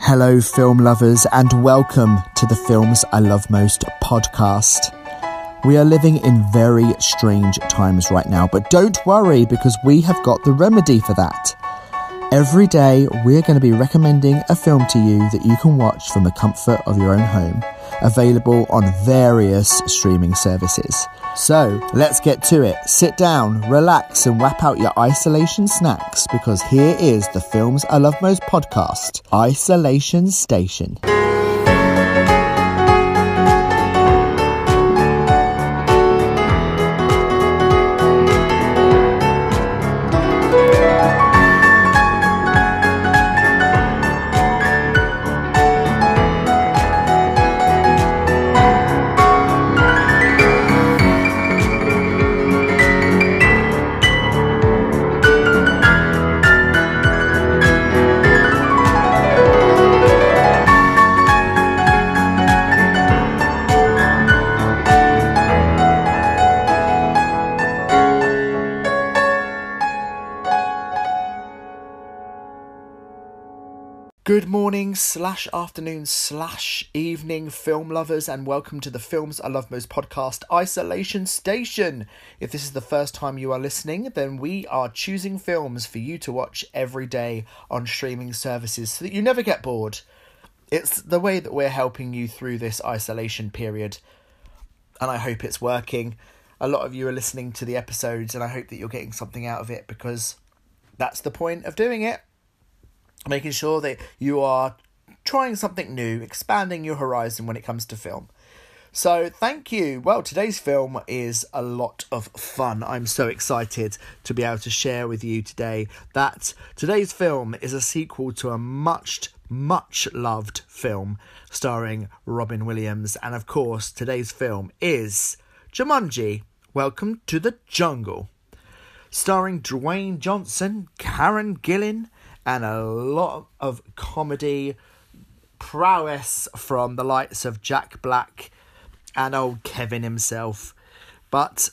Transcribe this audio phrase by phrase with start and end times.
[0.00, 4.94] Hello, film lovers, and welcome to the Films I Love Most podcast.
[5.64, 10.22] We are living in very strange times right now, but don't worry because we have
[10.22, 11.54] got the remedy for that.
[12.30, 16.10] Every day, we're going to be recommending a film to you that you can watch
[16.10, 17.64] from the comfort of your own home,
[18.02, 21.06] available on various streaming services.
[21.36, 22.76] So, let's get to it.
[22.84, 27.96] Sit down, relax, and wrap out your isolation snacks because here is the Films I
[27.96, 30.98] Love Most podcast Isolation Station.
[74.28, 79.70] Good morning, slash afternoon, slash evening, film lovers, and welcome to the Films I Love
[79.70, 82.06] Most podcast, Isolation Station.
[82.38, 85.96] If this is the first time you are listening, then we are choosing films for
[85.96, 90.00] you to watch every day on streaming services so that you never get bored.
[90.70, 93.96] It's the way that we're helping you through this isolation period,
[95.00, 96.18] and I hope it's working.
[96.60, 99.12] A lot of you are listening to the episodes, and I hope that you're getting
[99.12, 100.36] something out of it because
[100.98, 102.20] that's the point of doing it
[103.28, 104.76] making sure that you are
[105.24, 108.28] trying something new, expanding your horizon when it comes to film.
[108.90, 110.00] So, thank you.
[110.00, 112.82] Well, today's film is a lot of fun.
[112.82, 117.74] I'm so excited to be able to share with you today that today's film is
[117.74, 121.18] a sequel to a much, much loved film
[121.50, 123.16] starring Robin Williams.
[123.22, 125.36] And of course, today's film is
[125.70, 126.42] Jumanji
[126.72, 128.30] Welcome to the Jungle.
[129.10, 132.08] Starring Dwayne Johnson, Karen Gillan,
[132.48, 134.74] and a lot of comedy
[135.58, 138.50] prowess from the likes of Jack Black
[139.14, 140.74] and old Kevin himself.
[141.30, 141.68] But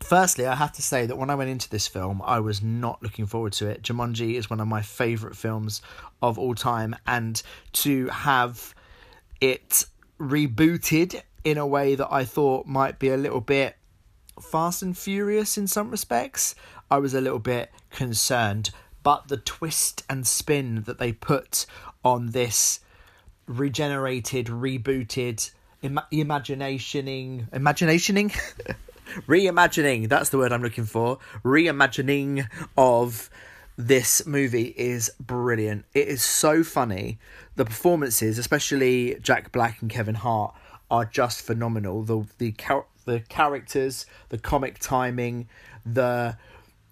[0.00, 3.00] firstly, I have to say that when I went into this film, I was not
[3.00, 3.82] looking forward to it.
[3.82, 5.82] Jumanji is one of my favourite films
[6.20, 7.40] of all time, and
[7.74, 8.74] to have
[9.40, 9.86] it
[10.18, 13.76] rebooted in a way that I thought might be a little bit
[14.40, 16.56] fast and furious in some respects,
[16.90, 18.70] I was a little bit concerned
[19.04, 21.66] but the twist and spin that they put
[22.04, 22.80] on this
[23.46, 28.32] regenerated, rebooted, Im- imaginationing, imaginationing,
[29.28, 30.08] reimagining.
[30.08, 31.18] That's the word I'm looking for.
[31.44, 33.30] Reimagining of
[33.76, 35.84] this movie is brilliant.
[35.94, 37.18] It is so funny.
[37.56, 40.54] The performances, especially Jack Black and Kevin Hart,
[40.90, 42.02] are just phenomenal.
[42.02, 45.48] The the char- the characters, the comic timing,
[45.84, 46.38] the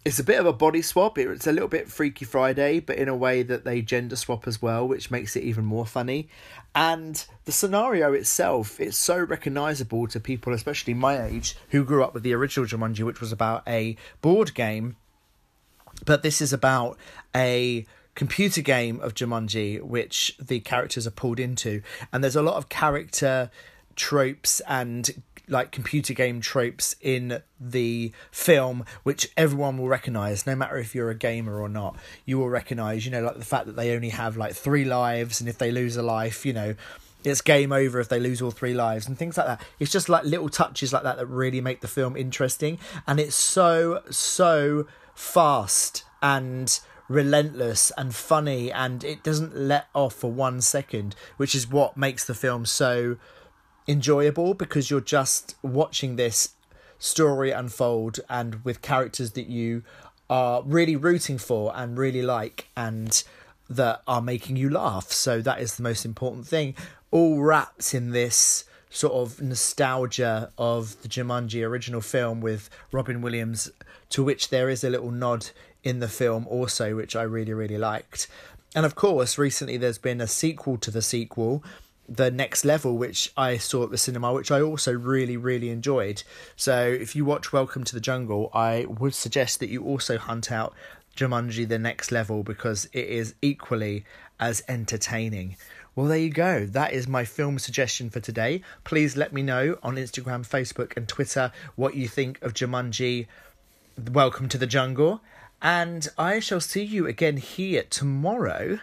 [0.05, 1.17] it's a bit of a body swap.
[1.17, 4.61] It's a little bit Freaky Friday, but in a way that they gender swap as
[4.61, 6.29] well, which makes it even more funny.
[6.75, 12.15] And the scenario itself, it's so recognizable to people, especially my age, who grew up
[12.15, 14.97] with the original Jumanji, which was about a board game.
[16.05, 16.99] But this is about
[17.35, 17.87] a
[18.17, 21.81] computer game of Jumanji, which the characters are pulled into.
[22.13, 23.51] And there's a lot of character
[23.95, 30.77] tropes and like computer game tropes in the film which everyone will recognize no matter
[30.77, 31.97] if you're a gamer or not.
[32.25, 35.41] You will recognize you know like the fact that they only have like three lives
[35.41, 36.75] and if they lose a life you know
[37.25, 39.63] it's game over if they lose all three lives and things like that.
[39.79, 43.37] It's just like little touches like that that really make the film interesting and it's
[43.37, 51.15] so so fast and relentless and funny and it doesn't let off for one second
[51.37, 53.17] which is what makes the film so
[53.89, 56.51] enjoyable because you're just watching this
[56.99, 59.83] story unfold and with characters that you
[60.31, 63.25] are really rooting for and really like and
[63.69, 65.11] that are making you laugh.
[65.11, 66.75] So that is the most important thing.
[67.11, 73.71] All wrapped in this sort of nostalgia of the Jumanji original film with Robin Williams,
[74.11, 75.51] to which there is a little nod
[75.83, 78.29] in the film also, which I really, really liked.
[78.75, 81.65] And of course, recently there's been a sequel to the sequel,
[82.17, 86.23] the next level which i saw at the cinema which i also really really enjoyed.
[86.57, 90.53] So if you watch welcome to the jungle i would suggest that you also hunt
[90.53, 90.75] out
[91.17, 94.05] jumanji the next level because it is equally
[94.39, 95.57] as entertaining.
[95.95, 96.67] Well there you go.
[96.67, 98.63] That is my film suggestion for today.
[98.85, 103.27] Please let me know on instagram facebook and twitter what you think of jumanji
[104.13, 105.23] welcome to the jungle.
[105.63, 108.81] And i shall see you again here tomorrow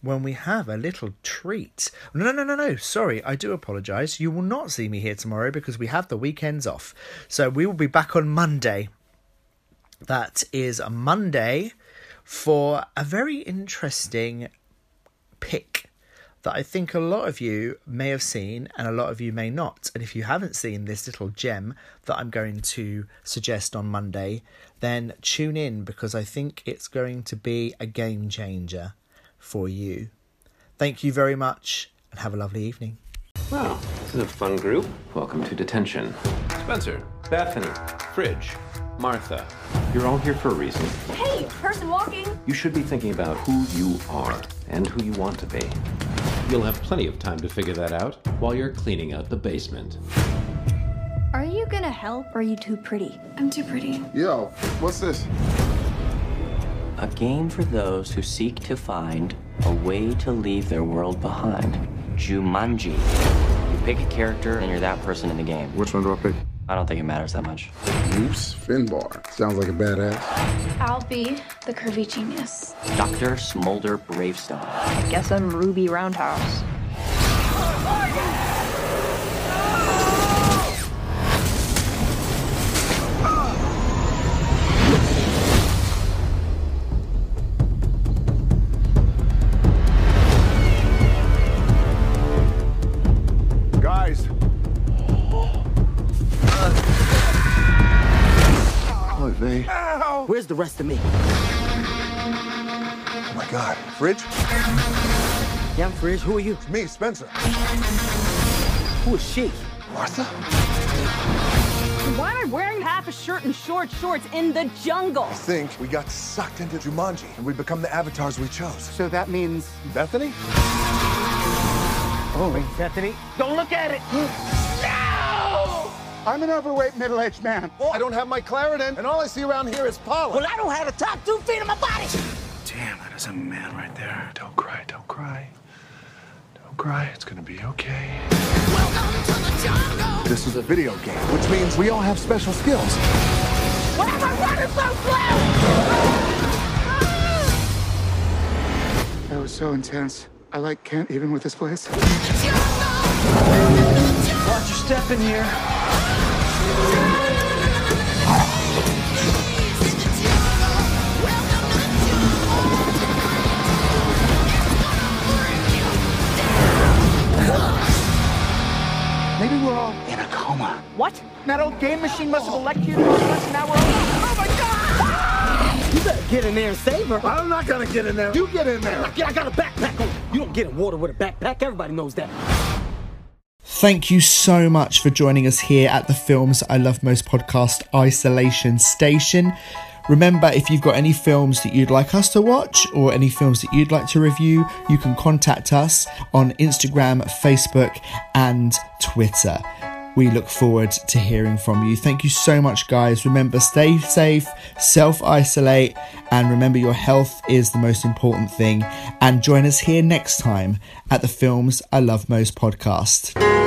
[0.00, 1.90] when we have a little treat.
[2.14, 2.76] No, no, no, no.
[2.76, 4.20] Sorry, I do apologise.
[4.20, 6.94] You will not see me here tomorrow because we have the weekends off.
[7.26, 8.88] So we will be back on Monday.
[10.00, 11.72] That is a Monday
[12.22, 14.48] for a very interesting
[15.40, 15.90] pick
[16.42, 19.32] that I think a lot of you may have seen and a lot of you
[19.32, 19.90] may not.
[19.94, 21.74] And if you haven't seen this little gem
[22.04, 24.42] that I'm going to suggest on Monday,
[24.78, 28.94] then tune in because I think it's going to be a game changer
[29.38, 30.08] for you.
[30.76, 32.98] Thank you very much and have a lovely evening.
[33.50, 34.86] Wow, this is a fun group.
[35.14, 36.14] Welcome to detention.
[36.60, 37.68] Spencer, Bethany,
[38.14, 38.52] Fridge,
[38.98, 39.46] Martha.
[39.94, 40.84] You're all here for a reason.
[41.14, 42.26] Hey, person walking.
[42.46, 45.62] You should be thinking about who you are and who you want to be.
[46.50, 49.98] You'll have plenty of time to figure that out while you're cleaning out the basement.
[51.32, 53.18] Are you gonna help or are you too pretty?
[53.36, 54.02] I'm too pretty.
[54.14, 54.46] Yo,
[54.80, 55.26] what's this?
[57.00, 59.32] A game for those who seek to find
[59.66, 61.76] a way to leave their world behind.
[62.16, 62.92] Jumanji.
[63.72, 65.68] You pick a character and you're that person in the game.
[65.76, 66.34] Which one do I pick?
[66.68, 67.70] I don't think it matters that much.
[68.10, 69.24] Bruce Finbar.
[69.30, 70.20] Sounds like a badass.
[70.80, 72.74] I'll be the curvy genius.
[72.96, 73.36] Dr.
[73.36, 74.58] Smolder Bravestone.
[74.58, 76.64] I guess I'm Ruby Roundhouse.
[99.98, 100.26] They.
[100.26, 100.98] Where's the rest of me?
[101.00, 103.76] Oh my God.
[103.96, 104.22] Fridge?
[105.76, 106.20] Yeah, I'm Fridge.
[106.20, 106.54] Who are you?
[106.54, 107.26] It's me, Spencer.
[109.04, 109.50] Who is she?
[109.94, 110.24] Martha?
[112.18, 115.24] Why am I wearing half a shirt and short shorts in the jungle?
[115.24, 118.82] I think we got sucked into Jumanji and we become the avatars we chose.
[118.82, 119.70] So that means.
[119.94, 120.32] Bethany?
[122.40, 123.14] Oh, wait, Bethany.
[123.36, 124.58] Don't look at it!
[126.28, 127.70] I'm an overweight middle-aged man.
[127.90, 130.36] I don't have my Claritin, and all I see around here is pollen.
[130.36, 132.04] Well, I don't have the top two feet of my body!
[132.66, 134.30] Damn, that is a man right there.
[134.34, 135.48] Don't cry, don't cry.
[136.54, 138.20] Don't cry, it's gonna be okay.
[138.68, 140.22] Welcome to the jungle.
[140.24, 142.94] This is a video game, which means we all have special skills.
[143.96, 145.28] Why am I running so slow?
[149.30, 150.28] That was so intense.
[150.52, 151.88] I like can't even with this place.
[154.48, 155.46] Watch your step in here.
[169.38, 170.82] Maybe we're all in a coma.
[170.96, 171.22] What?
[171.46, 173.78] That old game machine must have electrocuted us and now we're all.
[173.80, 175.94] Oh my god!
[175.94, 177.20] You better get in there and save her.
[177.24, 178.34] I'm not gonna get in there.
[178.34, 179.04] You get in there.
[179.04, 180.08] I got a backpack on.
[180.32, 181.62] You don't get in water with a backpack.
[181.62, 182.28] Everybody knows that.
[183.78, 187.84] Thank you so much for joining us here at the Films I Love Most podcast
[187.94, 189.52] Isolation Station.
[190.08, 193.62] Remember, if you've got any films that you'd like us to watch or any films
[193.62, 197.96] that you'd like to review, you can contact us on Instagram, Facebook,
[198.34, 199.60] and Twitter.
[200.16, 201.94] We look forward to hearing from you.
[201.94, 203.24] Thank you so much, guys.
[203.24, 204.48] Remember, stay safe,
[204.80, 205.96] self isolate,
[206.32, 208.82] and remember your health is the most important thing.
[209.20, 210.80] And join us here next time
[211.12, 213.57] at the Films I Love Most podcast.